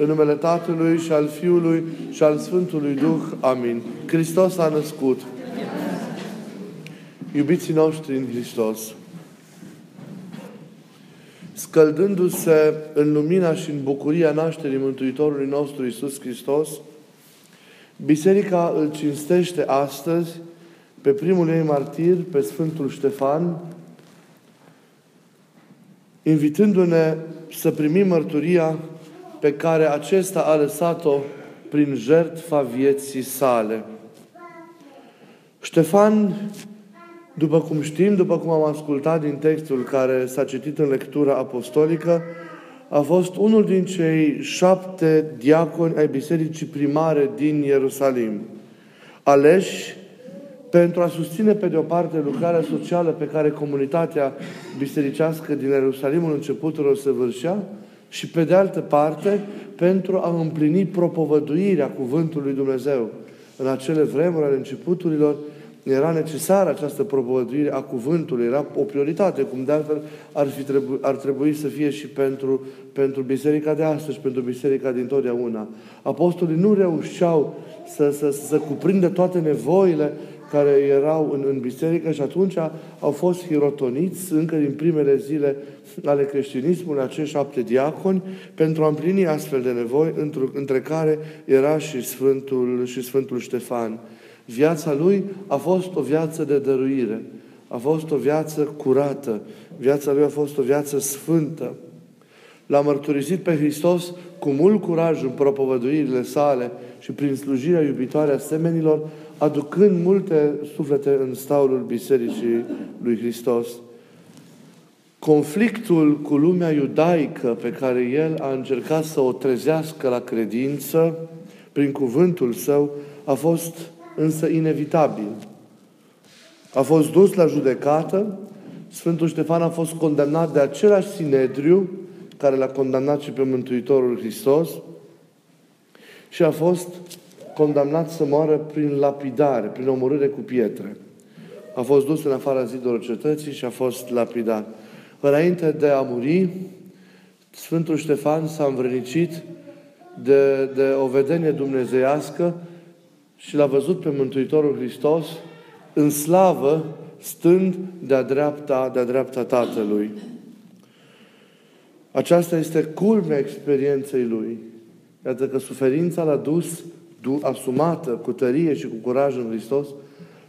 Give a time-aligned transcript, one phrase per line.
[0.00, 3.22] în numele Tatălui și al Fiului și al Sfântului Duh.
[3.40, 3.82] Amin.
[4.06, 5.20] Hristos a născut.
[7.34, 8.80] Iubiții noștri în Hristos,
[11.52, 16.68] scăldându-se în lumina și în bucuria nașterii Mântuitorului nostru Isus Hristos,
[18.04, 20.40] Biserica îl cinstește astăzi
[21.00, 23.58] pe primul ei martir, pe Sfântul Ștefan,
[26.22, 27.16] invitându-ne
[27.52, 28.78] să primim mărturia
[29.40, 31.18] pe care acesta a lăsat-o
[31.70, 33.84] prin jertfa vieții sale.
[35.60, 36.34] Ștefan,
[37.34, 42.22] după cum știm, după cum am ascultat din textul care s-a citit în lectura apostolică,
[42.88, 48.40] a fost unul din cei șapte diaconi ai bisericii primare din Ierusalim,
[49.22, 49.96] aleși
[50.70, 54.32] pentru a susține pe de o parte lucrarea socială pe care comunitatea
[54.78, 57.56] bisericească din Ierusalimul începutul o să vârșea
[58.10, 59.40] și pe de altă parte
[59.76, 63.10] pentru a împlini propovăduirea cuvântului lui Dumnezeu.
[63.56, 65.36] În acele vremuri ale începuturilor
[65.82, 70.02] era necesară această propovăduire a cuvântului, era o prioritate, cum de altfel
[70.32, 74.92] ar, fi trebu- ar trebui să fie și pentru, pentru biserica de astăzi, pentru biserica
[74.92, 75.68] din totdeauna.
[76.02, 77.54] Apostolii nu reușeau
[77.94, 80.12] să, să, să cuprindă toate nevoile
[80.50, 82.56] care erau în, în biserică și atunci
[82.98, 85.56] au fost hirotoniți încă din primele zile
[86.04, 88.22] ale creștinismului acești șapte diaconi
[88.54, 90.14] pentru a împlini astfel de nevoi,
[90.54, 93.98] între care era și Sfântul, și Sfântul Ștefan.
[94.44, 97.22] Viața lui a fost o viață de dăruire,
[97.68, 99.40] a fost o viață curată,
[99.76, 101.74] viața lui a fost o viață sfântă.
[102.66, 108.38] L-a mărturisit pe Hristos cu mult curaj în propovăduirile sale și prin slujirea iubitoare a
[108.38, 109.08] semenilor,
[109.40, 112.64] aducând multe suflete în staulul Bisericii
[113.02, 113.66] lui Hristos.
[115.18, 121.28] Conflictul cu lumea iudaică pe care el a încercat să o trezească la credință,
[121.72, 122.90] prin cuvântul său,
[123.24, 123.76] a fost
[124.16, 125.28] însă inevitabil.
[126.74, 128.38] A fost dus la judecată,
[128.88, 131.90] Sfântul Ștefan a fost condamnat de același sinedriu
[132.36, 134.70] care l-a condamnat și pe Mântuitorul Hristos
[136.28, 136.88] și a fost
[137.60, 140.96] condamnat să moară prin lapidare, prin omorâre cu pietre.
[141.74, 144.66] A fost dus în afara zidurilor cetății și a fost lapidat.
[145.20, 146.48] Înainte de a muri,
[147.50, 149.42] Sfântul Ștefan s-a învrănicit
[150.22, 152.54] de, de o vedenie dumnezeiască
[153.36, 155.26] și l-a văzut pe Mântuitorul Hristos
[155.92, 156.84] în slavă,
[157.18, 160.10] stând de-a dreapta, de-a dreapta Tatălui.
[162.12, 164.58] Aceasta este culmea experienței lui.
[165.26, 166.82] Iată că suferința l-a dus
[167.42, 169.86] asumată cu tărie și cu curaj în Hristos,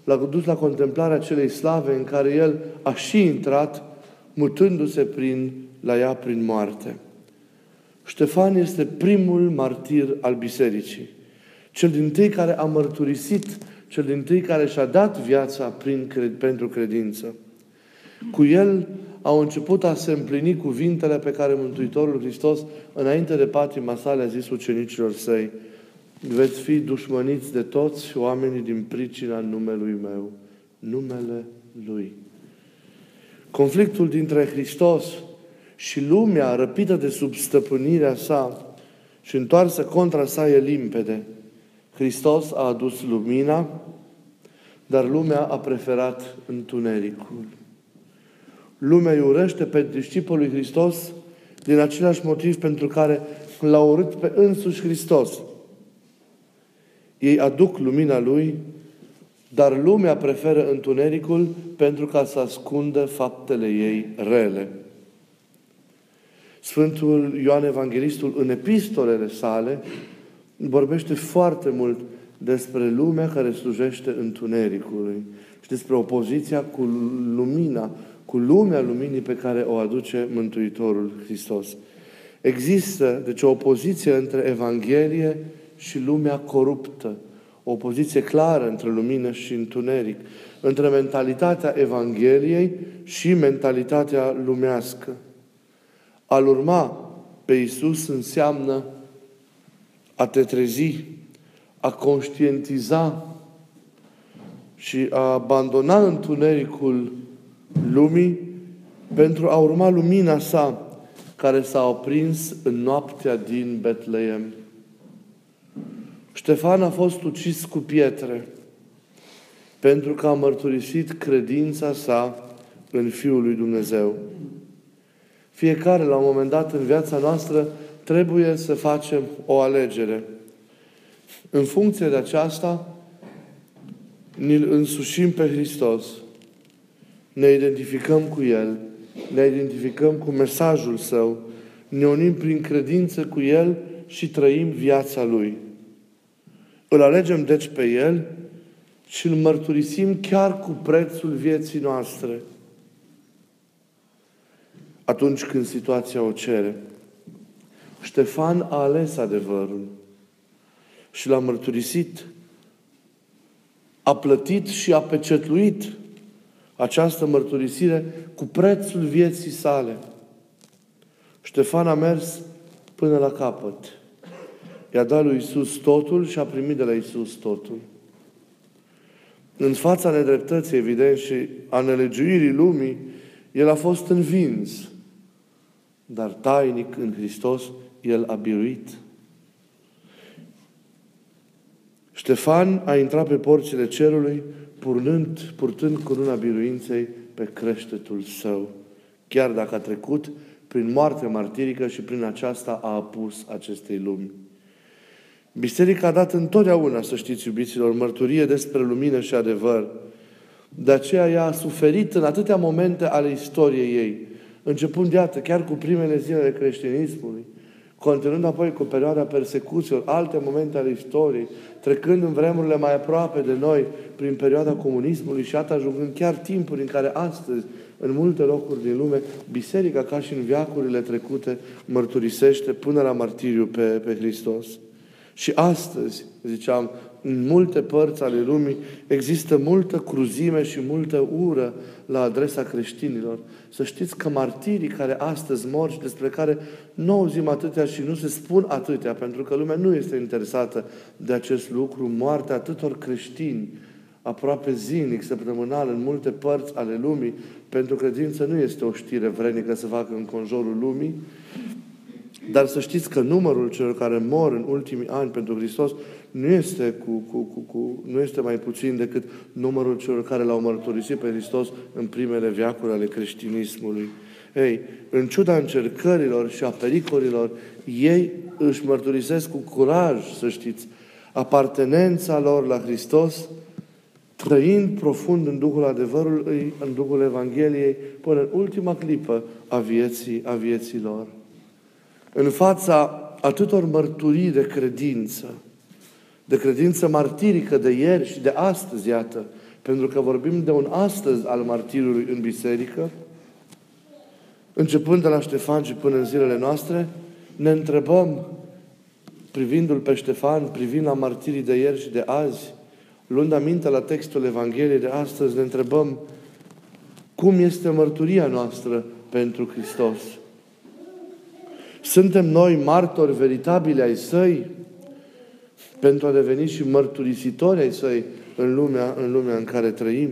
[0.04, 3.84] l-a dus la contemplarea acelei slave în care El a și intrat,
[4.34, 6.96] mutându-se prin, la ea prin moarte.
[8.06, 11.10] Ștefan este primul martir al bisericii.
[11.72, 13.46] Cel din tâi care a mărturisit,
[13.88, 17.36] cel din tâi care și-a dat viața prin, cred, pentru credință.
[18.32, 18.88] Cu el
[19.22, 22.60] au început a se împlini cuvintele pe care Mântuitorul Hristos,
[22.94, 25.50] înainte de patima sale, a zis ucenicilor săi–
[26.28, 30.32] veți fi dușmăniți de toți oamenii din pricina numelui meu,
[30.80, 31.46] numele
[31.86, 32.14] Lui.
[33.52, 35.06] Conflictul dintre Hristos
[35.76, 38.66] și lumea răpită de sub stăpânirea sa
[39.22, 41.24] și întoarsă contra sa e limpede.
[41.94, 43.82] Hristos a adus lumina,
[44.86, 47.46] dar lumea a preferat întunericul.
[48.78, 51.12] Lumea îi urăște pe discipolul lui Hristos
[51.64, 53.22] din același motiv pentru care
[53.60, 55.40] l-a urât pe însuși Hristos.
[57.22, 58.56] Ei aduc lumina Lui,
[59.54, 64.68] dar lumea preferă întunericul pentru ca să ascundă faptele ei rele.
[66.60, 69.80] Sfântul Ioan Evanghelistul, în epistolele sale,
[70.56, 72.00] vorbește foarte mult
[72.38, 75.24] despre lumea care slujește întunericului
[75.62, 76.82] și despre opoziția cu
[77.36, 77.92] lumina,
[78.26, 81.68] cu lumea luminii pe care o aduce Mântuitorul Hristos.
[82.42, 85.38] Există, deci, o opoziție între Evanghelie
[85.82, 87.16] și lumea coruptă.
[87.64, 90.20] O poziție clară între lumină și întuneric.
[90.60, 92.72] Între mentalitatea Evangheliei
[93.04, 95.16] și mentalitatea lumească.
[96.26, 97.10] A-L urma
[97.46, 98.84] pe Iisus înseamnă
[100.16, 101.04] a te trezi,
[101.80, 103.36] a conștientiza
[104.76, 107.12] și a abandona întunericul
[107.92, 108.40] lumii
[109.14, 110.88] pentru a urma lumina sa
[111.36, 114.54] care s-a oprins în noaptea din Betleem.
[116.34, 118.48] Ștefan a fost ucis cu pietre
[119.82, 122.50] pentru că a mărturisit credința sa
[122.92, 124.16] în Fiul lui Dumnezeu.
[125.52, 127.68] Fiecare, la un moment dat în viața noastră,
[128.04, 130.24] trebuie să facem o alegere.
[131.50, 132.98] În funcție de aceasta,
[134.38, 136.06] ne însușim pe Hristos,
[137.34, 138.78] ne identificăm cu El,
[139.34, 141.38] ne identificăm cu mesajul Său,
[141.88, 145.58] ne unim prin credință cu El și trăim viața Lui.
[146.94, 148.26] Îl alegem deci pe El
[149.08, 152.42] și îl mărturisim chiar cu prețul vieții noastre.
[155.04, 156.76] Atunci când situația o cere.
[158.02, 159.88] Ștefan a ales adevărul
[161.12, 162.26] și l-a mărturisit.
[164.04, 165.84] A plătit și a pecetluit
[166.76, 168.06] această mărturisire
[168.36, 169.98] cu prețul vieții sale.
[171.42, 172.40] Ștefan a mers
[172.96, 174.01] până la capăt.
[174.94, 177.78] I-a dat lui Isus totul și a primit de la Isus totul.
[179.58, 182.98] În fața nedreptății, evident, și a nelegiuirii lumii,
[183.52, 184.90] el a fost învins.
[186.06, 187.64] Dar tainic în Hristos,
[188.02, 188.90] el a biruit.
[192.12, 194.44] Ștefan a intrat pe porțile cerului,
[194.80, 198.70] purtând, purtând coruna biruinței pe creștetul său.
[199.28, 200.32] Chiar dacă a trecut
[200.68, 204.32] prin moarte martirică și prin aceasta a apus acestei lumi.
[205.54, 209.88] Biserica a dat întotdeauna, să știți, iubiților, mărturie despre lumină și adevăr.
[210.70, 214.28] De aceea ea a suferit în atâtea momente ale istoriei ei,
[214.64, 217.46] începând, iată, chiar cu primele zile ale creștinismului,
[217.96, 221.48] continuând apoi cu perioada persecuțiilor, alte momente ale istoriei,
[221.82, 226.82] trecând în vremurile mai aproape de noi, prin perioada comunismului și atât ajungând chiar timpuri
[226.82, 227.66] în care astăzi,
[227.98, 229.22] în multe locuri din lume,
[229.52, 234.68] biserica, ca și în viacurile trecute, mărturisește până la martiriu pe, pe Hristos.
[235.42, 236.92] Și astăzi, ziceam,
[237.22, 238.76] în multe părți ale lumii
[239.08, 241.74] există multă cruzime și multă ură
[242.06, 243.40] la adresa creștinilor.
[243.70, 246.58] Să știți că martirii care astăzi mor și despre care
[246.94, 250.86] nu auzim atâtea și nu se spun atâtea, pentru că lumea nu este interesată
[251.18, 253.70] de acest lucru, moartea atâtor creștini,
[254.22, 257.34] aproape zilnic, săptămânal, în multe părți ale lumii,
[257.70, 261.14] pentru credință nu este o știre vrenică să facă în conjurul lumii,
[262.52, 265.92] dar să știți că numărul celor care mor în ultimii ani pentru Hristos
[266.32, 270.62] nu este, cu, cu, cu, cu, nu este mai puțin decât numărul celor care l-au
[270.62, 274.10] mărturisit pe Hristos în primele viacuri ale creștinismului.
[274.56, 277.50] Ei, în ciuda încercărilor și a pericolilor,
[278.02, 280.88] ei își mărturisesc cu curaj, să știți,
[281.34, 283.50] apartenența lor la Hristos,
[284.36, 290.54] trăind profund în Duhul adevărului, în Duhul Evangheliei, până în ultima clipă a vieții, a
[290.54, 291.28] vieții lor
[292.34, 295.46] în fața atâtor mărturii de credință,
[296.46, 299.46] de credință martirică de ieri și de astăzi, iată,
[299.82, 303.10] pentru că vorbim de un astăzi al martirului în biserică,
[304.74, 307.08] începând de la Ștefan și până în zilele noastre,
[307.56, 308.48] ne întrebăm,
[309.52, 312.74] privindu-l pe Ștefan, privind la martirii de ieri și de azi,
[313.28, 316.20] luând aminte la textul Evangheliei de astăzi, ne întrebăm
[317.36, 320.18] cum este mărturia noastră pentru Hristos.
[322.12, 324.66] Suntem noi martori veritabili ai Săi
[326.00, 328.24] pentru a deveni și mărturisitori ai Săi
[328.56, 330.30] în lumea, în lumea în care trăim.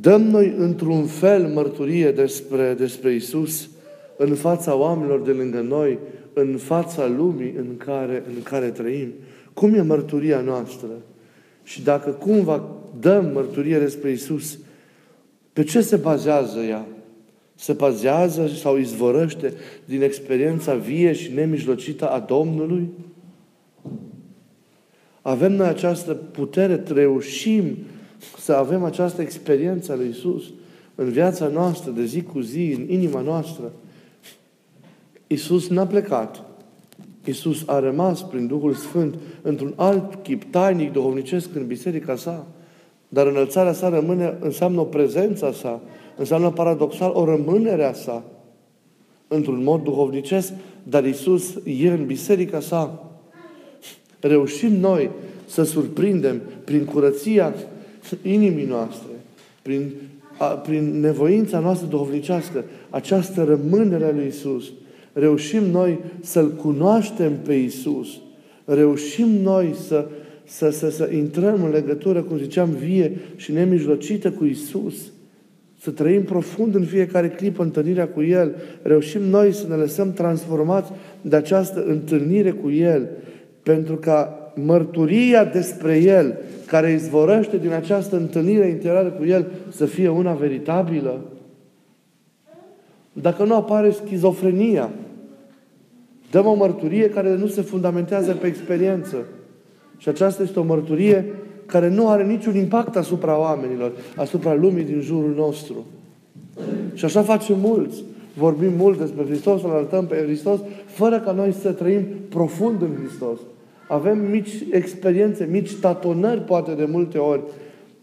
[0.00, 3.68] Dăm noi într-un fel mărturie despre, despre Isus
[4.16, 5.98] în fața oamenilor de lângă noi,
[6.32, 9.12] în fața lumii în care, în care trăim.
[9.54, 10.88] Cum e mărturia noastră?
[11.62, 12.68] Și dacă cumva
[13.00, 14.58] dăm mărturie despre Isus,
[15.52, 16.86] pe ce se bazează ea?
[17.58, 19.52] Se bazează sau izvorăște
[19.84, 22.88] din experiența vie și nemijlocită a Domnului?
[25.22, 27.76] Avem noi această putere, reușim
[28.38, 30.44] să avem această experiență a lui Isus
[30.94, 33.72] în viața noastră, de zi cu zi, în inima noastră.
[35.26, 36.42] Isus n-a plecat.
[37.24, 42.46] Isus a rămas prin Duhul Sfânt într-un alt chip tainic, duhovnicesc în biserica sa.
[43.08, 45.80] Dar înălțarea sa rămâne, înseamnă o prezența sa,
[46.16, 48.24] înseamnă paradoxal o rămânere a sa
[49.28, 53.10] într-un mod duhovnicesc, dar Isus e în biserica sa.
[54.20, 55.10] Reușim noi
[55.46, 57.54] să surprindem prin curăția
[58.22, 59.10] inimii noastre,
[59.62, 59.90] prin,
[60.38, 64.72] a, prin nevoința noastră duhovnicească, această rămânere a lui Isus.
[65.12, 68.08] Reușim noi să-L cunoaștem pe Isus.
[68.64, 70.06] Reușim noi să,
[70.44, 74.94] să, să, să intrăm în legătură, cum ziceam, vie și nemijlocită cu Isus
[75.86, 80.92] să trăim profund în fiecare clipă întâlnirea cu El, reușim noi să ne lăsăm transformați
[81.20, 83.08] de această întâlnire cu El,
[83.62, 90.08] pentru ca mărturia despre El, care izvorăște din această întâlnire interioară cu El, să fie
[90.08, 91.20] una veritabilă.
[93.12, 94.90] Dacă nu apare schizofrenia,
[96.30, 99.16] Dăm o mărturie care nu se fundamentează pe experiență.
[99.96, 101.24] Și aceasta este o mărturie
[101.76, 105.86] care nu are niciun impact asupra oamenilor, asupra lumii din jurul nostru.
[106.94, 108.04] Și așa facem mulți.
[108.34, 112.90] Vorbim mult despre Hristos, îl arătăm pe Hristos, fără ca noi să trăim profund în
[113.02, 113.38] Hristos.
[113.88, 117.40] Avem mici experiențe, mici tatonări, poate de multe ori,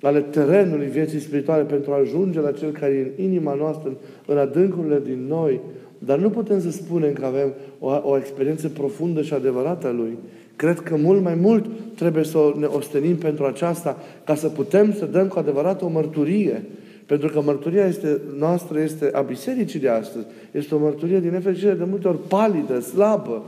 [0.02, 3.92] ale terenului vieții spirituale pentru a ajunge la Cel care e în inima noastră,
[4.26, 5.60] în adâncurile din noi.
[5.98, 10.18] Dar nu putem să spunem că avem o, o experiență profundă și adevărată a Lui.
[10.56, 15.06] Cred că mult mai mult trebuie să ne ostenim pentru aceasta, ca să putem să
[15.06, 16.66] dăm cu adevărat o mărturie.
[17.06, 20.26] Pentru că mărturia este, noastră este a bisericii de astăzi.
[20.52, 23.44] Este o mărturie din nefericire de multe ori palidă, slabă.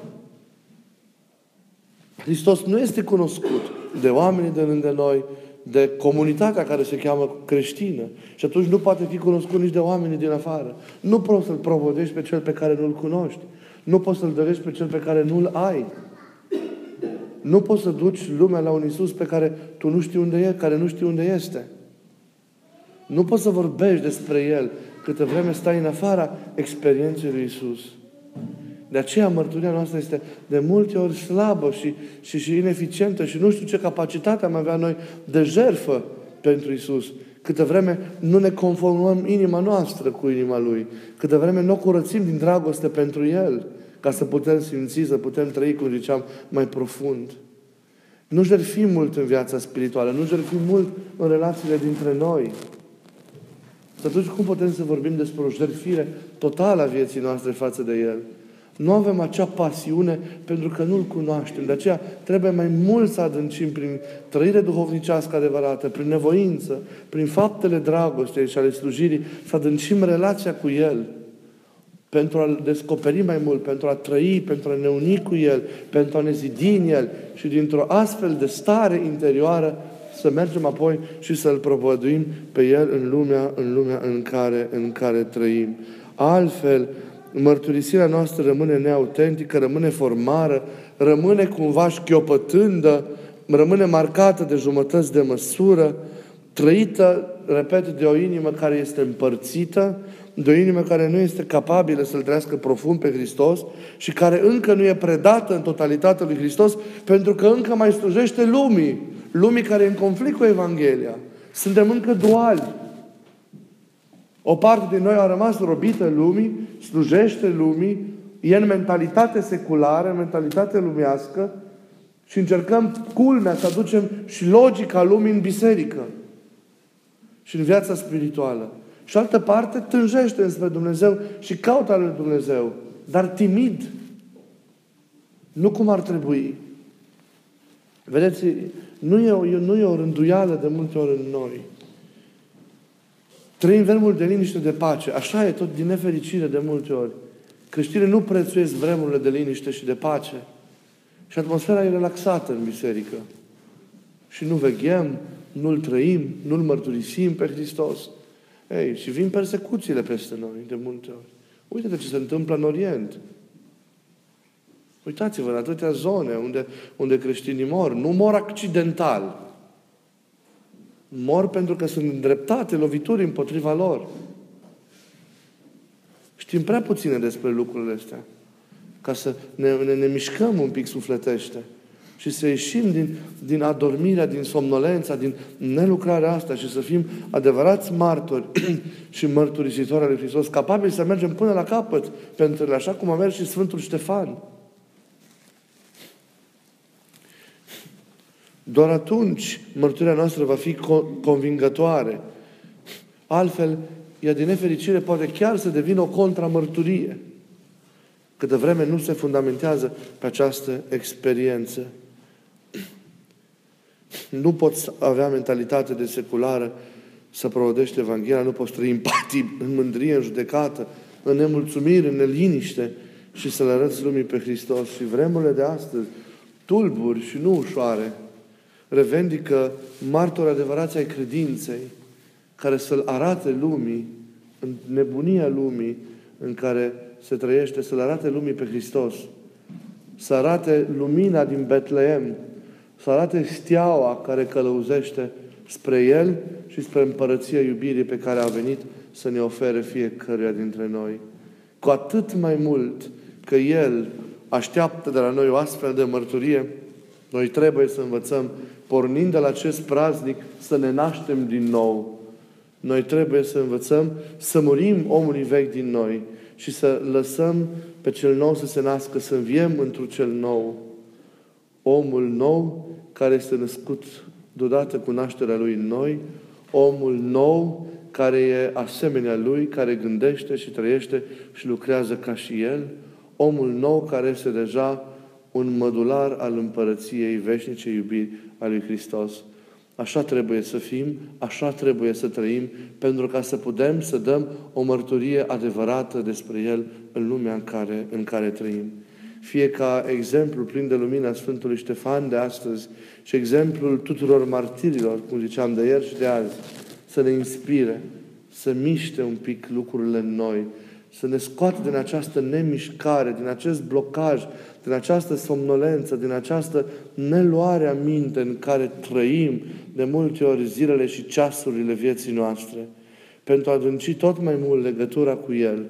[2.17, 3.61] Hristos nu este cunoscut
[4.01, 5.23] de oamenii de lângă noi,
[5.63, 8.03] de comunitatea care se cheamă creștină.
[8.35, 10.75] Și atunci nu poate fi cunoscut nici de oamenii din afară.
[10.99, 13.39] Nu poți să-L provodești pe cel pe care nu-L cunoști.
[13.83, 15.85] Nu poți să-L dorești pe cel pe care nu-L ai.
[17.45, 20.53] Nu poți să duci lumea la un Isus pe care tu nu știi unde e,
[20.57, 21.65] care nu știi unde este.
[23.07, 24.71] Nu poți să vorbești despre El
[25.03, 27.79] câtă vreme stai în afara experienței lui Isus.
[28.89, 33.51] De aceea mărturia noastră este de multe ori slabă și, și, și ineficientă și nu
[33.51, 36.03] știu ce capacitate am avea noi de jerfă
[36.41, 37.05] pentru Isus.
[37.41, 40.87] Câtă vreme nu ne conformăm inima noastră cu inima Lui.
[41.17, 43.65] Câtă vreme nu o curățim din dragoste pentru El
[44.05, 47.31] ca să putem simți, să putem trăi, cum ziceam, mai profund.
[48.27, 52.51] Nu jertfim mult în viața spirituală, nu jertfim mult în relațiile dintre noi.
[53.99, 56.07] Și atunci cum putem să vorbim despre o jertfire
[56.37, 58.17] totală a vieții noastre față de El?
[58.75, 61.65] Nu avem acea pasiune pentru că nu-L cunoaștem.
[61.65, 67.77] De aceea trebuie mai mult să adâncim prin trăire duhovnicească adevărată, prin nevoință, prin faptele
[67.77, 71.05] dragostei și ale slujirii, să adâncim relația cu El
[72.15, 76.17] pentru a-L descoperi mai mult, pentru a trăi, pentru a ne uni cu El, pentru
[76.17, 79.77] a ne zidi în El și dintr-o astfel de stare interioară
[80.21, 84.91] să mergem apoi și să-L propovăduim pe El în lumea, în lumea în care, în
[84.91, 85.75] care trăim.
[86.15, 86.87] Altfel,
[87.31, 90.63] mărturisirea noastră rămâne neautentică, rămâne formară,
[90.97, 93.05] rămâne cumva șchiopătândă,
[93.47, 95.95] rămâne marcată de jumătăți de măsură,
[96.53, 99.97] trăită, repet, de o inimă care este împărțită,
[100.35, 103.65] de o inimă care nu este capabilă să-L trăiască profund pe Hristos
[103.97, 108.45] și care încă nu e predată în totalitatea lui Hristos pentru că încă mai slujește
[108.45, 109.01] lumii,
[109.31, 111.15] lumii care e în conflict cu Evanghelia.
[111.53, 112.73] Suntem încă duali.
[114.41, 120.17] O parte din noi a rămas robită lumii, slujește lumii, e în mentalitate seculară, în
[120.17, 121.53] mentalitate lumească
[122.25, 126.03] și încercăm culmea să aducem și logica lumii în biserică
[127.43, 128.71] și în viața spirituală.
[129.05, 132.73] Și altă parte tânjește înspre Dumnezeu și caută al lui Dumnezeu,
[133.05, 133.83] dar timid.
[135.51, 136.55] Nu cum ar trebui.
[138.03, 138.45] Vedeți,
[138.99, 141.61] nu e, o, nu e o rânduială de multe ori în noi.
[143.57, 145.11] Trăim vremuri de liniște, de pace.
[145.11, 147.11] Așa e tot din nefericire de multe ori.
[147.69, 150.35] Creștinii nu prețuiesc vremurile de liniște și de pace.
[151.27, 153.15] Și atmosfera e relaxată în biserică.
[154.27, 155.17] Și nu veghem,
[155.51, 158.09] nu-L trăim, nu-L mărturisim pe Hristos.
[158.69, 161.33] Ei, și vin persecuțiile peste noi de multe ori.
[161.67, 163.17] Uite ce se întâmplă în Orient.
[165.03, 167.93] Uitați-vă în atâtea zone unde, unde creștinii mor.
[167.93, 169.53] Nu mor accidental.
[171.07, 174.07] Mor pentru că sunt îndreptate lovituri împotriva lor.
[176.35, 178.23] Știm prea puține despre lucrurile astea.
[179.01, 181.57] Ca să ne, ne, ne mișcăm un pic sufletește
[182.17, 187.91] și să ieșim din, din adormirea, din somnolența, din nelucrarea asta și să fim adevărați
[187.91, 188.45] martori
[189.09, 193.15] și mărturisitori ale Hristos, capabili să mergem până la capăt pentru ele, așa cum a
[193.15, 194.37] mers și Sfântul Ștefan.
[198.63, 200.77] Doar atunci mărturia noastră va fi
[201.21, 202.19] convingătoare.
[203.27, 203.77] Altfel,
[204.19, 207.17] ea din nefericire poate chiar să devină o contramărturie.
[208.37, 211.81] Câtă vreme nu se fundamentează pe această experiență.
[214.41, 216.71] Nu poți avea mentalitate de seculară
[217.31, 220.87] să provodești Evanghelia, nu poți trăi empatii, în mândrie, în judecată,
[221.23, 222.91] în nemulțumire, în neliniște
[223.33, 224.89] și să le arăți lumii pe Hristos.
[224.89, 226.07] Și vremurile de astăzi,
[226.65, 228.13] tulburi și nu ușoare,
[228.87, 229.71] revendică
[230.11, 231.81] martori adevărați ai credinței,
[232.55, 234.07] care să-L arate lumii,
[234.59, 235.97] în nebunia lumii
[236.39, 239.13] în care se trăiește, să-L arate lumii pe Hristos,
[240.17, 242.35] să arate lumina din Betleem,
[243.01, 245.31] să arate steaua care călăuzește
[245.67, 246.35] spre El
[246.67, 248.79] și spre împărăția iubirii pe care a venit
[249.11, 251.19] să ne ofere fiecăruia dintre noi.
[251.79, 253.09] Cu atât mai mult
[253.45, 254.07] că El
[254.49, 256.65] așteaptă de la noi o astfel de mărturie,
[257.29, 258.49] noi trebuie să învățăm,
[258.87, 262.19] pornind de la acest praznic, să ne naștem din nou.
[262.79, 266.21] Noi trebuie să învățăm să murim omului vechi din noi
[266.55, 267.67] și să lăsăm
[268.01, 270.84] pe cel nou să se nască, să înviem într cel nou.
[271.87, 274.03] Omul nou care este născut
[274.53, 276.19] deodată cu nașterea lui în noi,
[276.71, 281.23] omul nou care e asemenea lui, care gândește și trăiește
[281.53, 282.87] și lucrează ca și el,
[283.35, 285.05] omul nou care este deja
[285.51, 289.31] un mădular al împărăției veșnice iubiri a lui Hristos.
[289.95, 294.81] Așa trebuie să fim, așa trebuie să trăim, pentru ca să putem să dăm o
[294.81, 298.91] mărturie adevărată despre El în lumea în care, în care trăim.
[299.45, 302.89] Fie ca exemplu plin de lumina Sfântului Ștefan de astăzi
[303.23, 306.55] și exemplul tuturor martirilor, cum ziceam de ieri și de azi,
[307.05, 308.01] să ne inspire,
[308.51, 310.65] să miște un pic lucrurile în noi,
[311.13, 314.41] să ne scoată din această nemișcare, din acest blocaj,
[314.83, 319.61] din această somnolență, din această neluare a minte în care trăim
[319.95, 322.87] de multe ori zilele și ceasurile vieții noastre,
[323.43, 325.85] pentru a adânci tot mai mult legătura cu El,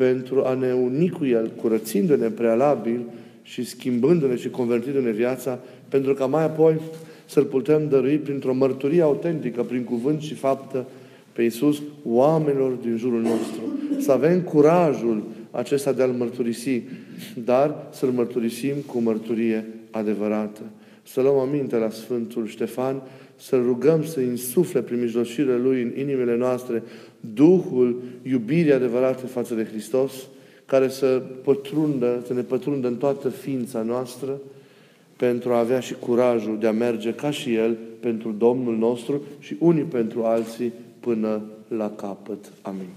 [0.00, 3.00] pentru a ne uni cu El, curățindu-ne prealabil
[3.42, 6.80] și schimbându-ne și convertindu-ne viața, pentru ca mai apoi
[7.26, 10.86] să-L putem dărui printr-o mărturie autentică, prin cuvânt și faptă,
[11.32, 13.60] pe Iisus oamenilor din jurul nostru.
[13.98, 16.82] Să avem curajul acesta de a-L mărturisi,
[17.44, 20.60] dar să-L mărturisim cu mărturie adevărată.
[21.02, 23.02] Să luăm aminte la Sfântul Ștefan,
[23.40, 26.82] să rugăm să insufle prin mijlocirea Lui în inimile noastre
[27.20, 30.12] Duhul iubirii adevărate față de Hristos,
[30.66, 34.40] care să pătrundă, să ne pătrundă în toată ființa noastră,
[35.16, 39.56] pentru a avea și curajul de a merge ca și El pentru Domnul nostru și
[39.58, 42.52] unii pentru alții până la capăt.
[42.62, 42.88] Amin.